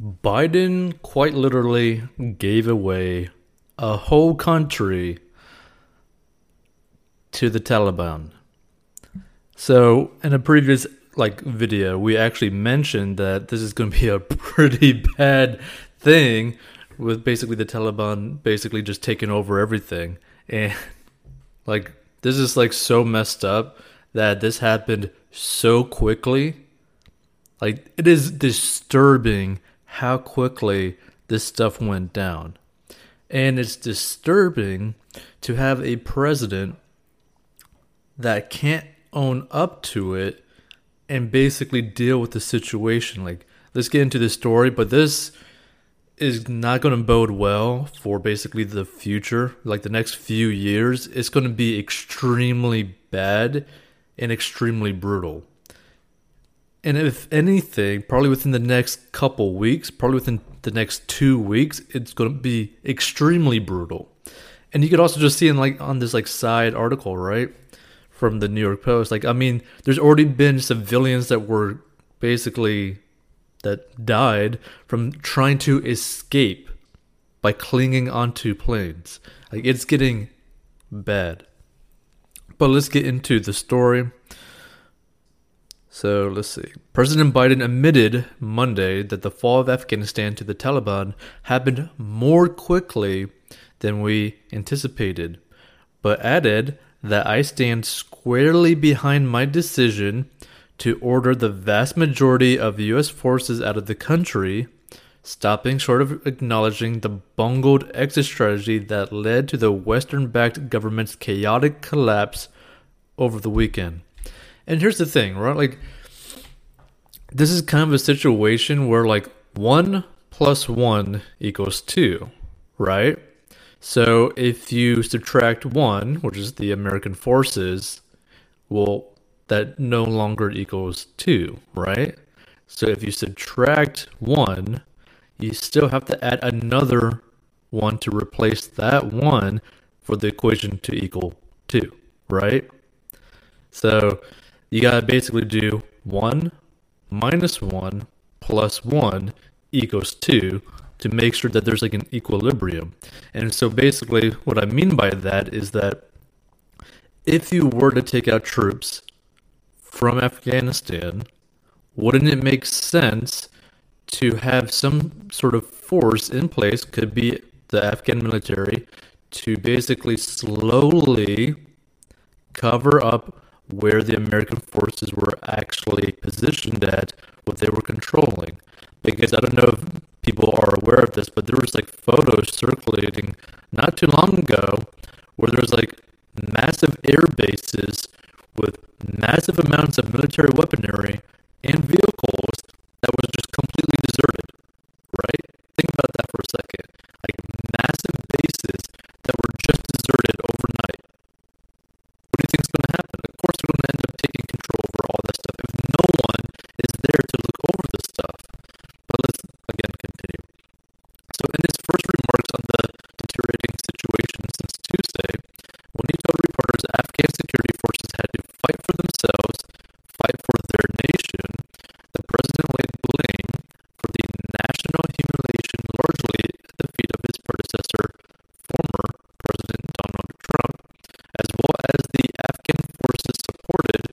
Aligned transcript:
Biden 0.00 1.00
quite 1.02 1.34
literally 1.34 2.02
gave 2.38 2.66
away 2.66 3.28
a 3.78 3.96
whole 3.96 4.34
country 4.34 5.18
to 7.32 7.50
the 7.50 7.60
Taliban. 7.60 8.30
So, 9.56 10.12
in 10.22 10.32
a 10.32 10.38
previous 10.38 10.86
like 11.16 11.42
video, 11.42 11.98
we 11.98 12.16
actually 12.16 12.50
mentioned 12.50 13.18
that 13.18 13.48
this 13.48 13.60
is 13.60 13.74
going 13.74 13.90
to 13.90 14.00
be 14.00 14.08
a 14.08 14.18
pretty 14.20 15.04
bad 15.18 15.60
thing 15.98 16.56
with 16.96 17.22
basically 17.22 17.56
the 17.56 17.66
Taliban 17.66 18.42
basically 18.42 18.80
just 18.80 19.02
taking 19.02 19.30
over 19.30 19.58
everything. 19.58 20.16
And 20.48 20.72
like 21.66 21.92
this 22.22 22.36
is 22.36 22.56
like 22.56 22.72
so 22.72 23.04
messed 23.04 23.44
up 23.44 23.78
that 24.14 24.40
this 24.40 24.58
happened 24.58 25.10
so 25.30 25.84
quickly. 25.84 26.56
Like 27.60 27.92
it 27.98 28.06
is 28.06 28.30
disturbing 28.30 29.60
how 29.94 30.16
quickly 30.16 30.96
this 31.26 31.42
stuff 31.42 31.80
went 31.80 32.12
down. 32.12 32.56
And 33.28 33.58
it's 33.58 33.74
disturbing 33.74 34.94
to 35.40 35.54
have 35.54 35.82
a 35.82 35.96
president 35.96 36.76
that 38.16 38.50
can't 38.50 38.86
own 39.12 39.48
up 39.50 39.82
to 39.82 40.14
it 40.14 40.44
and 41.08 41.30
basically 41.30 41.82
deal 41.82 42.20
with 42.20 42.30
the 42.30 42.40
situation. 42.40 43.24
Like, 43.24 43.46
let's 43.74 43.88
get 43.88 44.02
into 44.02 44.18
the 44.18 44.28
story, 44.28 44.70
but 44.70 44.90
this 44.90 45.32
is 46.16 46.48
not 46.48 46.82
going 46.82 46.96
to 46.96 47.02
bode 47.02 47.32
well 47.32 47.88
for 48.00 48.20
basically 48.20 48.62
the 48.62 48.84
future. 48.84 49.56
Like, 49.64 49.82
the 49.82 49.88
next 49.88 50.14
few 50.14 50.46
years, 50.46 51.08
it's 51.08 51.30
going 51.30 51.44
to 51.44 51.50
be 51.50 51.78
extremely 51.80 52.82
bad 53.10 53.66
and 54.16 54.30
extremely 54.30 54.92
brutal. 54.92 55.42
And 56.82 56.96
if 56.96 57.30
anything, 57.32 58.02
probably 58.02 58.30
within 58.30 58.52
the 58.52 58.58
next 58.58 59.12
couple 59.12 59.54
weeks, 59.54 59.90
probably 59.90 60.14
within 60.14 60.40
the 60.62 60.70
next 60.70 61.06
two 61.08 61.38
weeks, 61.38 61.82
it's 61.90 62.14
going 62.14 62.32
to 62.32 62.38
be 62.38 62.74
extremely 62.84 63.58
brutal. 63.58 64.08
And 64.72 64.82
you 64.82 64.88
could 64.88 65.00
also 65.00 65.20
just 65.20 65.38
see 65.38 65.48
in 65.48 65.56
like 65.56 65.80
on 65.80 65.98
this 65.98 66.14
like 66.14 66.26
side 66.26 66.74
article, 66.74 67.16
right, 67.16 67.52
from 68.10 68.40
the 68.40 68.48
New 68.48 68.60
York 68.60 68.82
Post. 68.82 69.10
Like, 69.10 69.24
I 69.24 69.32
mean, 69.32 69.62
there's 69.84 69.98
already 69.98 70.24
been 70.24 70.60
civilians 70.60 71.28
that 71.28 71.40
were 71.40 71.82
basically 72.18 72.98
that 73.62 74.06
died 74.06 74.58
from 74.86 75.12
trying 75.12 75.58
to 75.58 75.84
escape 75.84 76.70
by 77.42 77.52
clinging 77.52 78.08
onto 78.08 78.54
planes. 78.54 79.20
Like, 79.52 79.66
it's 79.66 79.84
getting 79.84 80.28
bad. 80.90 81.46
But 82.58 82.68
let's 82.68 82.88
get 82.88 83.06
into 83.06 83.40
the 83.40 83.52
story. 83.52 84.10
So 86.00 86.28
let's 86.28 86.48
see. 86.48 86.72
President 86.94 87.34
Biden 87.34 87.62
admitted 87.62 88.24
Monday 88.38 89.02
that 89.02 89.20
the 89.20 89.30
fall 89.30 89.60
of 89.60 89.68
Afghanistan 89.68 90.34
to 90.36 90.44
the 90.44 90.54
Taliban 90.54 91.12
happened 91.42 91.90
more 91.98 92.48
quickly 92.48 93.26
than 93.80 94.00
we 94.00 94.36
anticipated, 94.50 95.38
but 96.00 96.18
added 96.20 96.78
that 97.02 97.26
I 97.26 97.42
stand 97.42 97.84
squarely 97.84 98.74
behind 98.74 99.28
my 99.28 99.44
decision 99.44 100.30
to 100.78 100.98
order 101.00 101.34
the 101.34 101.50
vast 101.50 101.98
majority 101.98 102.58
of 102.58 102.80
U.S. 102.80 103.10
forces 103.10 103.60
out 103.60 103.76
of 103.76 103.84
the 103.84 103.94
country, 103.94 104.68
stopping 105.22 105.76
short 105.76 106.00
of 106.00 106.26
acknowledging 106.26 107.00
the 107.00 107.10
bungled 107.10 107.90
exit 107.92 108.24
strategy 108.24 108.78
that 108.78 109.12
led 109.12 109.48
to 109.48 109.58
the 109.58 109.70
Western 109.70 110.28
backed 110.28 110.70
government's 110.70 111.14
chaotic 111.14 111.82
collapse 111.82 112.48
over 113.18 113.38
the 113.38 113.50
weekend. 113.50 114.00
And 114.70 114.80
here's 114.80 114.98
the 114.98 115.04
thing, 115.04 115.36
right? 115.36 115.56
Like, 115.56 115.80
this 117.32 117.50
is 117.50 117.60
kind 117.60 117.82
of 117.82 117.92
a 117.92 117.98
situation 117.98 118.86
where, 118.86 119.04
like, 119.04 119.28
one 119.54 120.04
plus 120.30 120.68
one 120.68 121.22
equals 121.40 121.80
two, 121.80 122.30
right? 122.78 123.18
So 123.80 124.32
if 124.36 124.70
you 124.70 125.02
subtract 125.02 125.66
one, 125.66 126.16
which 126.16 126.36
is 126.36 126.52
the 126.52 126.70
American 126.70 127.14
forces, 127.14 128.00
well, 128.68 129.06
that 129.48 129.80
no 129.80 130.04
longer 130.04 130.52
equals 130.52 131.06
two, 131.16 131.58
right? 131.74 132.16
So 132.68 132.86
if 132.86 133.02
you 133.02 133.10
subtract 133.10 134.06
one, 134.20 134.82
you 135.40 135.52
still 135.52 135.88
have 135.88 136.04
to 136.04 136.24
add 136.24 136.38
another 136.44 137.20
one 137.70 137.98
to 137.98 138.16
replace 138.16 138.68
that 138.68 139.12
one 139.12 139.62
for 140.00 140.16
the 140.16 140.28
equation 140.28 140.78
to 140.84 140.94
equal 140.94 141.34
two, 141.66 141.92
right? 142.28 142.70
So 143.72 144.20
you 144.70 144.80
gotta 144.80 145.04
basically 145.04 145.44
do 145.44 145.82
one 146.04 146.52
minus 147.10 147.60
one 147.60 148.06
plus 148.40 148.84
one 148.84 149.34
equals 149.72 150.14
two 150.14 150.62
to 150.98 151.08
make 151.08 151.34
sure 151.34 151.50
that 151.50 151.64
there's 151.64 151.82
like 151.82 151.94
an 151.94 152.06
equilibrium. 152.12 152.94
And 153.34 153.54
so 153.54 153.68
basically, 153.68 154.30
what 154.44 154.58
I 154.58 154.66
mean 154.66 154.96
by 154.96 155.10
that 155.10 155.52
is 155.52 155.70
that 155.72 156.10
if 157.24 157.52
you 157.52 157.66
were 157.66 157.90
to 157.90 158.02
take 158.02 158.28
out 158.28 158.44
troops 158.44 159.02
from 159.80 160.18
Afghanistan, 160.18 161.24
wouldn't 161.96 162.28
it 162.28 162.42
make 162.42 162.64
sense 162.64 163.48
to 164.06 164.36
have 164.36 164.72
some 164.72 165.30
sort 165.30 165.54
of 165.54 165.66
force 165.66 166.28
in 166.28 166.48
place, 166.48 166.84
could 166.84 167.14
be 167.14 167.40
the 167.68 167.84
Afghan 167.84 168.22
military, 168.22 168.86
to 169.30 169.56
basically 169.56 170.16
slowly 170.16 171.54
cover 172.52 173.02
up 173.02 173.44
where 173.72 174.02
the 174.02 174.16
American 174.16 174.58
forces 174.58 175.12
were 175.12 175.38
actually 175.44 176.12
positioned 176.12 176.84
at, 176.84 177.12
what 177.44 177.58
they 177.58 177.68
were 177.68 177.82
controlling. 177.82 178.58
Because 179.02 179.32
I 179.32 179.40
don't 179.40 179.54
know 179.54 179.74
if 179.76 180.00
people 180.22 180.54
are 180.58 180.74
aware 180.74 181.00
of 181.00 181.12
this, 181.12 181.28
but 181.28 181.46
there 181.46 181.58
was 181.60 181.74
like 181.74 181.88
photos 181.88 182.54
circulating 182.54 183.34
not 183.72 183.96
too 183.96 184.06
long 184.06 184.38
ago 184.38 184.84
where 185.36 185.50
there 185.50 185.60
was 185.60 185.72
like 185.72 186.00
massive 186.52 186.96
air 187.04 187.24
bases 187.36 188.08
with 188.56 188.78
massive 189.18 189.58
amounts 189.58 189.98
of 189.98 190.12
military 190.12 190.50
weaponry 190.54 191.20
Afghan 217.20 217.36
security 217.36 217.76
forces 217.76 218.10
had 218.16 218.32
to 218.32 218.40
fight 218.64 218.80
for 218.80 218.96
themselves, 218.96 219.58
fight 220.08 220.40
for 220.40 220.56
their 220.72 220.88
nation, 221.04 221.44
the 222.16 222.22
president 222.24 222.68
laid 222.80 222.94
blame 223.04 223.52
for 224.00 224.08
the 224.16 224.24
national 224.56 225.04
humiliation 225.20 225.80
largely 226.00 226.40
at 226.64 226.74
the 226.80 226.88
feet 226.96 227.12
of 227.12 227.20
his 227.28 227.36
predecessor, 227.44 228.04
former 228.72 229.06
President 229.36 229.84
Donald 230.00 230.32
Trump, 230.48 230.76
as 231.36 231.48
well 231.60 231.76
as 231.92 232.00
the 232.08 232.24
Afghan 232.40 232.82
forces 232.88 233.36
supported 233.36 234.04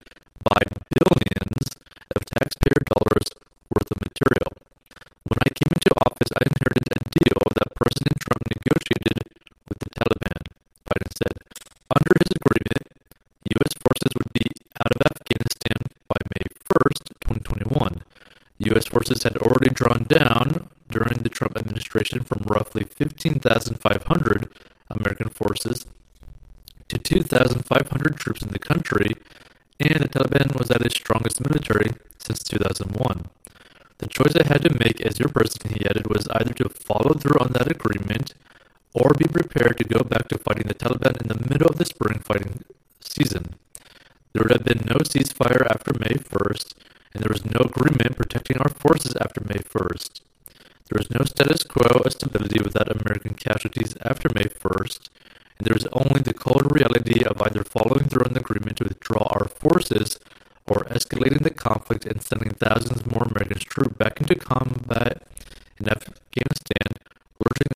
by 0.44 0.60
billions 0.92 1.64
of 2.12 2.20
taxpayer 2.28 2.82
dollars 2.92 3.28
worth 3.72 3.88
of 3.88 4.00
material. 4.04 4.27
U.S. 18.60 18.86
forces 18.86 19.24
had 19.24 19.38
already 19.38 19.70
drawn 19.70 20.04
down 20.04 20.70
during 20.90 21.20
the 21.20 21.30
Trump 21.30 21.58
administration 21.58 22.24
from 22.24 22.44
roughly 22.46 22.84
15,500 22.84 24.50
American 24.90 25.30
forces 25.30 25.86
to 26.88 26.98
2,500 26.98 28.18
troops 28.18 28.42
in 28.42 28.50
the 28.50 28.60
country, 28.60 29.12
and 29.80 30.02
the 30.02 30.10
Taliban 30.10 30.58
was 30.58 30.72
at 30.72 30.82
its 30.82 30.96
strongest 30.96 31.42
military 31.42 31.92
since 32.18 32.42
2001. 32.44 33.30
The 34.00 34.08
choice 34.08 34.36
I 34.36 34.48
had 34.48 34.62
to 34.64 34.80
make 34.80 35.02
as 35.02 35.20
your 35.20 35.30
president, 35.30 35.78
he 35.78 35.86
added, 35.86 36.08
was 36.08 36.28
either 36.30 36.54
to 36.56 36.70
follow 36.70 37.14
through 37.14 37.40
on 37.40 37.52
that 37.54 37.70
agreement 37.70 38.34
or 38.94 39.14
be 39.14 39.26
prepared 39.26 39.78
to 39.78 39.84
go 39.84 40.04
back 40.04 40.28
to 40.30 40.38
fighting 40.38 40.68
the 40.68 40.74
Taliban 40.74 41.22
in 41.22 41.28
the 41.28 41.50
middle 41.50 41.68
of 41.68 41.78
the 41.78 41.86
spring 41.86 42.20
fighting 42.20 42.64
season. 43.00 43.56
There 44.34 44.44
would 44.44 44.52
have 44.52 44.66
been 44.66 44.86
no 44.86 44.98
ceasefire 45.00 45.66
without 52.64 52.92
American 52.92 53.34
casualties 53.34 53.96
after 54.04 54.30
May 54.34 54.46
1st, 54.46 55.10
and 55.58 55.68
there 55.68 55.76
is 55.76 55.88
only 55.92 56.22
the 56.22 56.34
cold 56.34 56.72
reality 56.72 57.24
of 57.24 57.42
either 57.42 57.64
following 57.64 58.08
through 58.08 58.26
on 58.26 58.34
the 58.34 58.40
agreement 58.40 58.78
to 58.78 58.84
withdraw 58.86 59.28
our 59.32 59.48
forces 59.48 60.20
or 60.68 60.84
escalating 60.86 61.44
the 61.44 61.50
conflict 61.50 62.06
and 62.06 62.22
sending 62.22 62.52
thousands 62.52 63.06
more 63.06 63.24
American 63.24 63.60
troops 63.60 63.96
back 63.98 64.20
into 64.20 64.36
combat 64.36 65.24
in 65.80 65.90
Afghanistan, 65.90 66.90
urging 67.46 67.72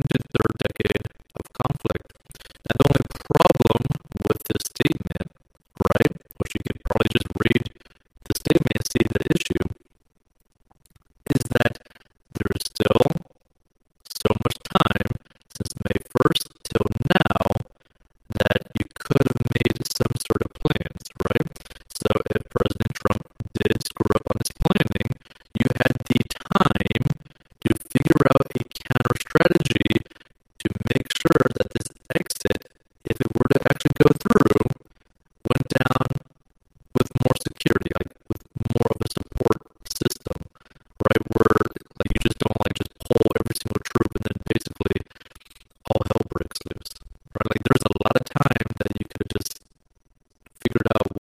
Brexit, 32.12 32.68
if 33.08 33.16
it 33.16 33.30
were 33.32 33.48
to 33.56 33.60
actually 33.72 33.96
go 34.04 34.12
through, 34.20 34.68
went 35.48 35.68
down 35.72 36.08
with 36.92 37.08
more 37.24 37.38
security, 37.40 37.92
like 37.96 38.12
with 38.28 38.44
more 38.68 38.92
of 38.92 39.00
a 39.00 39.10
support 39.16 39.60
system, 39.88 40.40
right? 41.08 41.24
Where 41.32 41.56
like 42.04 42.12
you 42.12 42.20
just 42.28 42.40
don't 42.44 42.60
like 42.68 42.76
just 42.76 42.92
pull 43.00 43.24
every 43.40 43.56
single 43.64 43.84
troop 43.88 44.12
and 44.12 44.24
then 44.28 44.38
basically 44.44 45.00
all 45.88 46.04
hell 46.04 46.24
breaks 46.36 46.60
loose, 46.68 46.92
right? 47.32 47.48
Like 47.48 47.64
there's 47.64 47.88
a 47.88 47.96
lot 48.04 48.16
of 48.20 48.26
time 48.28 48.68
that 48.76 48.92
you 49.00 49.06
could 49.08 49.24
have 49.24 49.34
just 49.40 49.52
figured 50.60 50.88
out 50.92 51.11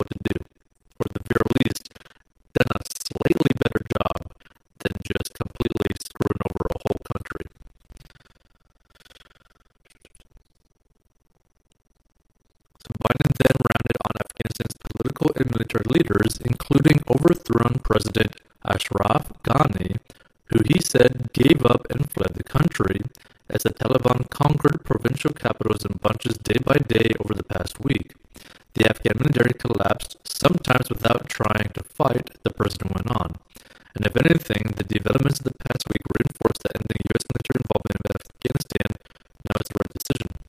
leaders, 15.92 16.40
including 16.44 17.04
overthrown 17.08 17.82
President 17.84 18.36
Ashraf 18.64 19.32
Ghani, 19.44 19.98
who 20.50 20.60
he 20.66 20.80
said 20.80 21.30
gave 21.34 21.66
up 21.66 21.88
and 21.90 22.10
fled 22.12 22.36
the 22.36 22.44
country 22.44 23.02
as 23.50 23.64
the 23.64 23.74
Taliban 23.74 24.30
conquered 24.30 24.84
provincial 24.86 25.34
capitals 25.34 25.84
in 25.86 26.00
bunches 26.02 26.38
day 26.38 26.60
by 26.64 26.78
day 26.88 27.12
over 27.20 27.34
the 27.34 27.44
past 27.44 27.84
week. 27.84 28.16
The 28.74 28.88
Afghan 28.88 29.20
military 29.20 29.54
collapsed, 29.60 30.16
sometimes 30.24 30.90
without 30.90 31.28
trying 31.28 31.70
to 31.76 31.84
fight, 31.84 32.32
the 32.44 32.52
president 32.52 32.96
went 32.96 33.12
on. 33.12 33.36
And 33.96 34.06
if 34.06 34.16
anything, 34.16 34.72
the 34.78 34.88
developments 34.88 35.40
of 35.40 35.52
the 35.52 35.60
past 35.68 35.84
week 35.92 36.04
reinforce 36.16 36.60
that 36.64 36.80
ending 36.80 37.04
U.S. 37.12 37.28
military 37.28 37.60
involvement 37.60 38.00
in 38.00 38.08
Afghanistan 38.16 38.90
now 39.44 39.58
is 39.60 39.68
the 39.68 39.78
right 39.84 39.94
decision. 40.00 40.41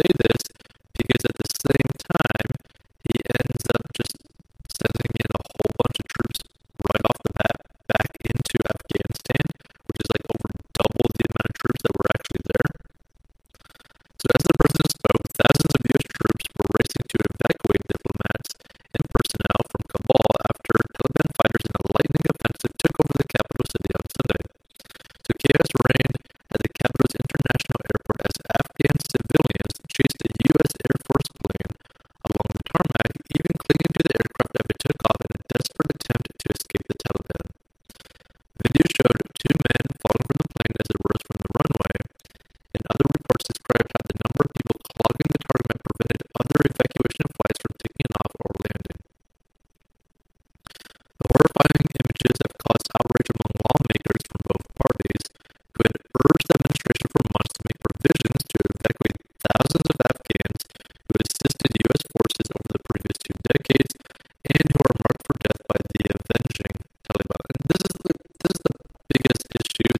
Say 0.00 0.12
this 0.16 0.39
a 30.00 30.32
U.S. 30.56 30.72
Air 30.80 30.96
Force 31.04 31.28
plane 31.44 31.72
along 32.24 32.48
the 32.56 32.64
tarmac, 32.72 33.12
even 33.36 33.52
clinging 33.60 33.92
to 33.92 34.02
the 34.08 34.14
aircraft 34.16 34.54
as 34.56 34.66
it 34.72 34.78
took 34.80 35.00
off 35.12 35.20
in 35.20 35.32
a 35.36 35.42
desperate 35.52 35.92
attempt 35.92 36.28
to 36.40 36.46
escape 36.56 36.86
the 36.88 36.96
Taliban. 37.04 37.46
Video 38.64 38.86
showed 38.96 39.20
two 39.36 39.54
men 39.60 39.84
falling 40.00 40.24
from 40.24 40.38
the 40.40 40.48
plane 40.56 40.74
as 40.80 40.88
it 40.88 40.98
rose 41.04 41.24
from 41.28 41.38
the 41.44 41.50
runway, 41.52 41.96
and 42.72 42.82
other 42.96 43.08
reports 43.12 43.44
described 43.44 43.90
how 43.92 44.02
the 44.08 44.16
number 44.24 44.40
of 44.40 44.50
people 44.56 44.76
clogging 44.88 45.30
the 45.36 45.40
tarmac 45.44 45.80
prevented 45.84 46.22
other 46.40 46.58
evacuation 46.64 47.26
flights 47.36 47.60
from 47.60 47.74
taking 47.84 48.10
off 48.24 48.32
or 48.40 48.50
landing. 48.56 49.00
The 51.20 51.26
horrifying 51.28 51.86
images 52.00 52.36
have 52.40 52.56
caused 52.56 52.88
outrage 52.96 53.30
among 53.36 53.52
lawmakers 53.68 54.24
from 54.32 54.40
both 54.48 54.64
parties, 54.80 55.24
who 55.76 55.80
had 55.84 55.96
urged 56.24 56.46
the 56.48 56.54
administration 56.56 57.08
for 57.12 57.22
months 57.36 57.52
to 57.52 57.62
make 57.68 57.80
provisions 57.84 58.40
to 58.48 58.69
who 61.10 61.18
assisted 61.26 61.74
U.S. 61.74 62.02
forces 62.14 62.46
over 62.54 62.68
the 62.70 62.82
previous 62.86 63.18
two 63.18 63.34
decades 63.50 63.92
and 64.46 64.62
who 64.70 64.78
are 64.78 64.96
marked 65.02 65.22
for 65.26 65.36
death 65.42 65.62
by 65.66 65.78
the 65.90 66.02
avenging 66.06 66.74
Taliban. 67.02 67.42
And 67.50 67.62
this 67.66 67.82
is 67.82 67.96
the 67.98 68.14
this 68.14 68.52
is 68.54 68.62
the 68.62 68.76
biggest 69.10 69.42
issue 69.58 69.90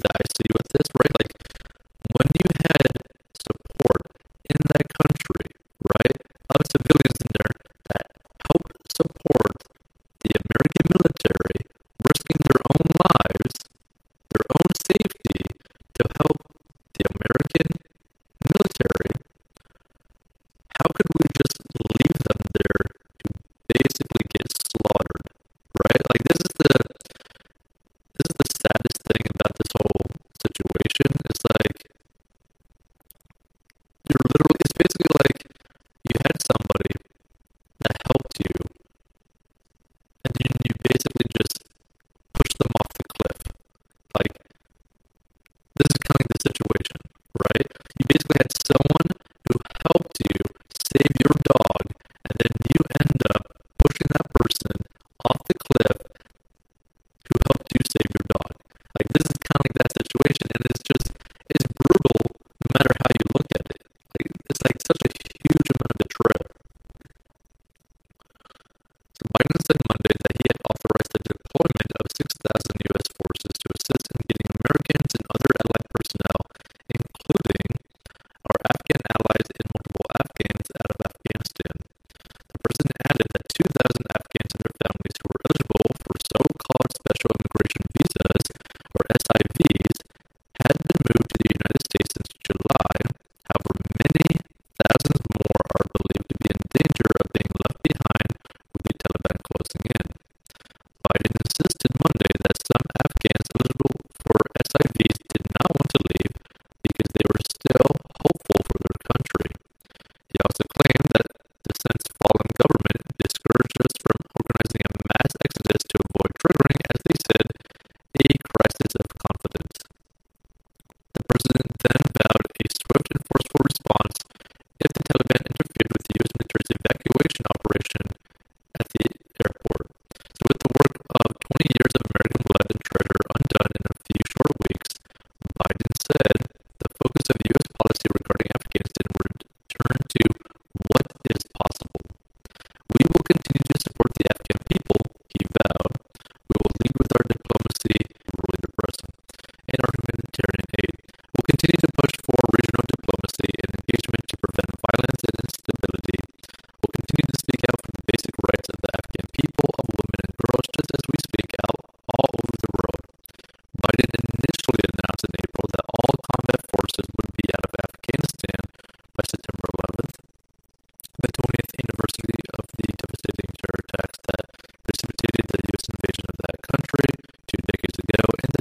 Called 86.61 86.93
special 86.93 87.33
immigration 87.41 87.85
visas, 87.97 88.45
or 88.93 89.03
SIVs, 89.17 89.97
had 90.61 90.77
been 90.77 91.01
moved 91.09 91.29
to 91.33 91.37
the 91.41 91.51
United 91.57 91.83
States 91.89 92.11
since 92.13 92.33
July. 92.45 92.97
However, 93.49 93.75
many 93.97 94.29
thousands 94.77 95.25
more 95.41 95.63
are 95.73 95.89
believed 95.89 96.29
to 96.31 96.37
be 96.37 96.49
in 96.53 96.61
danger 96.69 97.09
of 97.17 97.27
being 97.33 97.55
left 97.65 97.81
behind 97.81 98.33
with 98.77 98.85
the 98.85 98.95
Taliban 99.01 99.39
closing 99.41 99.85
in. 99.89 100.07
Biden 101.01 101.33
insisted 101.41 101.93
Monday 101.97 102.33
that 102.45 102.57
some 102.61 102.87
Afghans 103.09 103.49
eligible 103.57 103.97
for 104.21 104.39
SIVs 104.61 105.19
did 105.33 105.47
not 105.57 105.69
want 105.73 105.91
to 105.97 106.01
leave 106.13 106.37
because 106.85 107.11
they 107.17 107.25
were 107.25 107.45
still 107.49 107.89
hopeful 108.21 108.61
for 108.69 108.79
their 108.85 109.01
country. 109.09 109.49
He 110.29 110.37
also 110.45 110.65
claimed 110.77 111.09
that 111.17 111.29
the 111.65 111.73
since 111.73 112.05
fallen 112.21 112.51
government 112.61 113.01
discouraged 113.17 113.80
democracy 153.41 153.57
and 153.65 153.73
engagement 153.81 154.25
to 154.29 154.37
prevent 154.37 154.73
violence 154.85 155.23
and 155.25 155.37
instability. 155.49 156.19
We'll 156.81 156.97
continue 157.01 157.31
to 157.33 157.39
speak 157.41 157.63
out 157.69 157.81
for 157.81 157.93
the 157.97 158.05
basic 158.13 158.35
rights 158.37 158.69
of 158.69 158.79
the 158.85 158.91
Afghan 159.01 159.27
people, 159.33 159.69
of 159.81 159.85
women 159.97 160.21
and 160.29 160.35
girls, 160.37 160.67
just 160.77 160.91
as 160.93 161.03
we 161.09 161.17
speak 161.25 161.51
out 161.65 161.81
all 162.13 162.29
over 162.37 162.57
the 162.61 162.73
world. 162.77 163.03
Biden 163.81 164.11
initially 164.13 164.83
announced 164.93 165.25
in 165.25 165.35
April 165.41 165.67
that 165.73 165.87
all 165.89 166.15
combat 166.21 166.61
forces 166.69 167.07
would 167.17 167.33
be 167.41 167.47
out 167.57 167.65
of 167.65 167.73
Afghanistan 167.81 168.61
by 169.17 169.25
September 169.25 169.69
11th, 169.73 170.15
the 171.21 171.31
20th 171.41 171.71
anniversary 171.81 172.41
of 172.61 172.65
the 172.77 172.87
devastating 172.93 173.51
terror 173.57 173.81
attacks 173.89 174.19
that 174.29 174.45
precipitated 174.85 175.45
the 175.49 175.61
U.S. 175.73 175.85
invasion 175.89 176.27
of 176.29 176.37
that 176.45 176.59
country 176.69 177.09
two 177.49 177.61
decades 177.65 177.97
ago, 178.05 178.21
and 178.21 178.60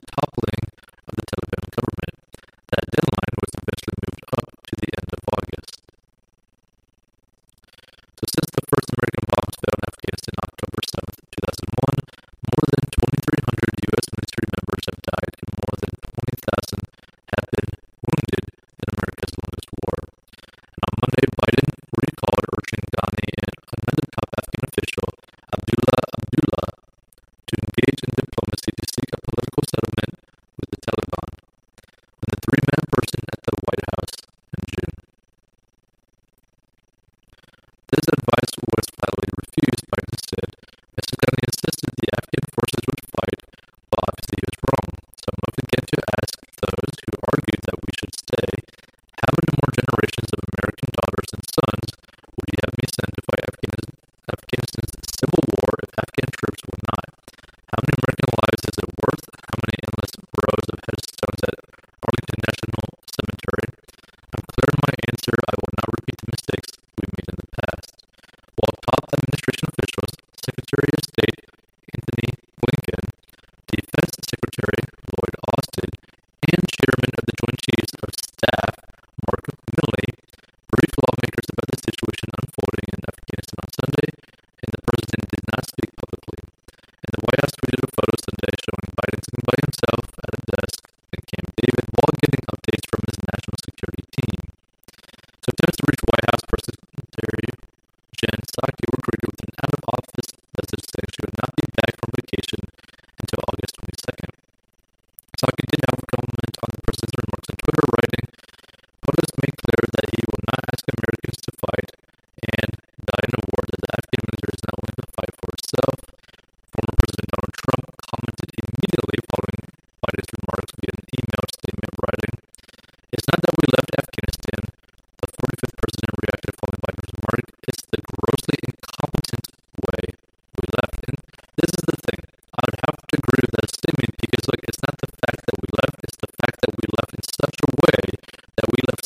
mistakes 66.28 66.72
we 66.98 67.06
made 67.16 67.30
in 67.30 67.36
the 67.38 67.52
past. 67.62 67.89
It's 134.70 134.86
not 134.86 135.02
the 135.02 135.10
fact 135.26 135.42
that 135.50 135.58
we 135.58 135.68
left, 135.82 135.98
it's 136.06 136.18
the 136.22 136.30
fact 136.46 136.62
that 136.62 136.74
we 136.78 136.86
left 136.94 137.14
in 137.18 137.26
such 137.26 137.58
a 137.58 137.70
way 137.82 138.02
that 138.54 138.68
we 138.70 138.78
left 138.86 138.99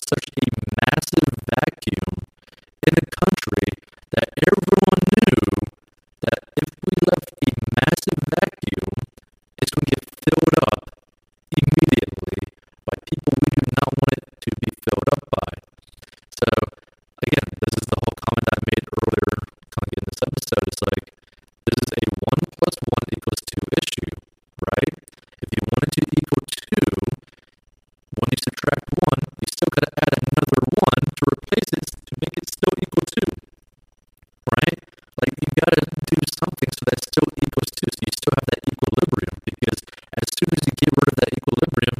because 39.63 39.79
as 40.19 40.27
soon 40.35 40.51
as 40.51 40.61
you 40.67 40.73
get 40.75 40.91
rid 40.91 41.07
of 41.07 41.17
that 41.23 41.31
equilibrium, 41.39 41.97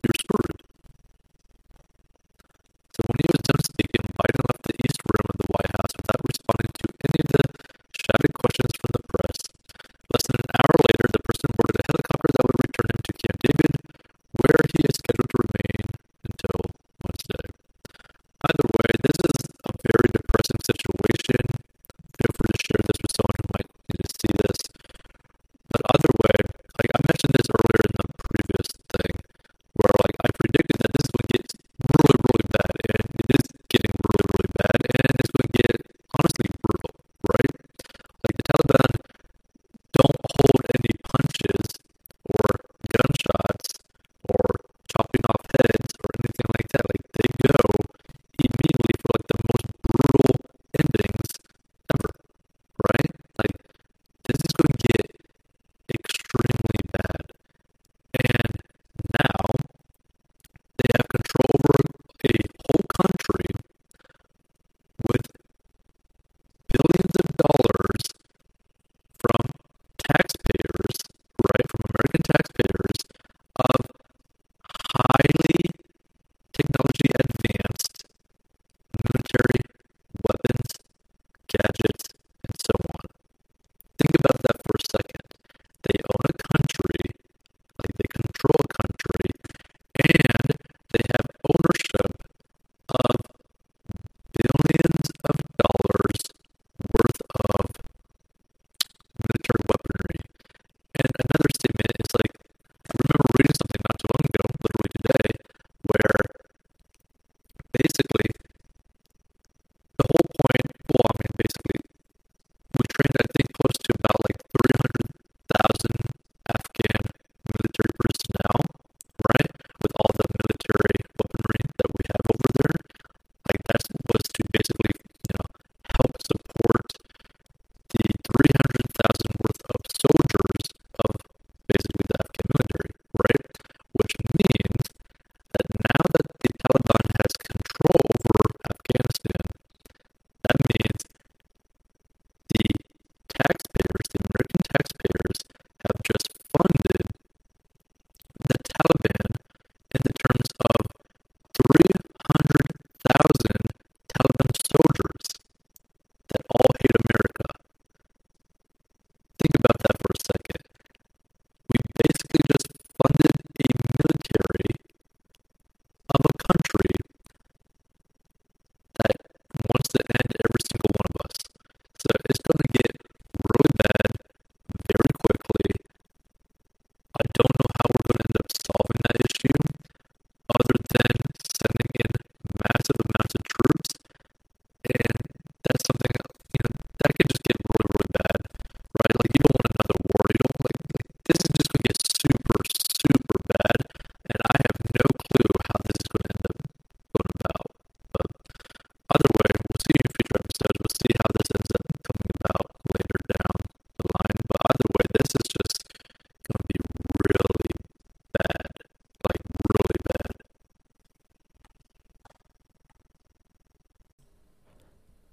you're 0.00 0.16
screwed. 0.16 0.56
So 2.96 2.98
when 3.04 3.16
he 3.20 3.28
was 3.28 3.42
done 3.44 3.60
speaking, 3.68 4.04
Biden 4.16 4.42
left 4.48 4.64
the 4.64 4.76
East 4.80 5.00
Room 5.04 5.26
of 5.28 5.36
the 5.44 5.48
White 5.52 5.72
House 5.76 5.92
without 5.92 6.20
responding 6.24 6.72
to 6.80 6.86
any 7.04 7.18
of 7.20 7.28
the 7.36 7.44
shouted 8.00 8.32
questions 8.32 8.72
from 8.80 8.90
the 8.96 9.04
press. 9.12 9.36
Less 10.08 10.24
than 10.24 10.40
an 10.40 10.50
hour 10.56 10.76
later, 10.88 11.06
the 11.12 11.20
person 11.20 11.48
boarded 11.52 11.76
a 11.76 11.84
helicopter 11.84 12.30
that 12.32 12.44
would 12.48 12.60
return 12.64 12.88
him 12.96 13.02
to 13.04 13.12
Camp 13.20 13.38
David, 13.44 13.74
where 14.40 14.60
he 14.72 14.80
is 14.88 14.96
scheduled 14.96 15.28
to 15.28 15.38
remain. 15.44 15.59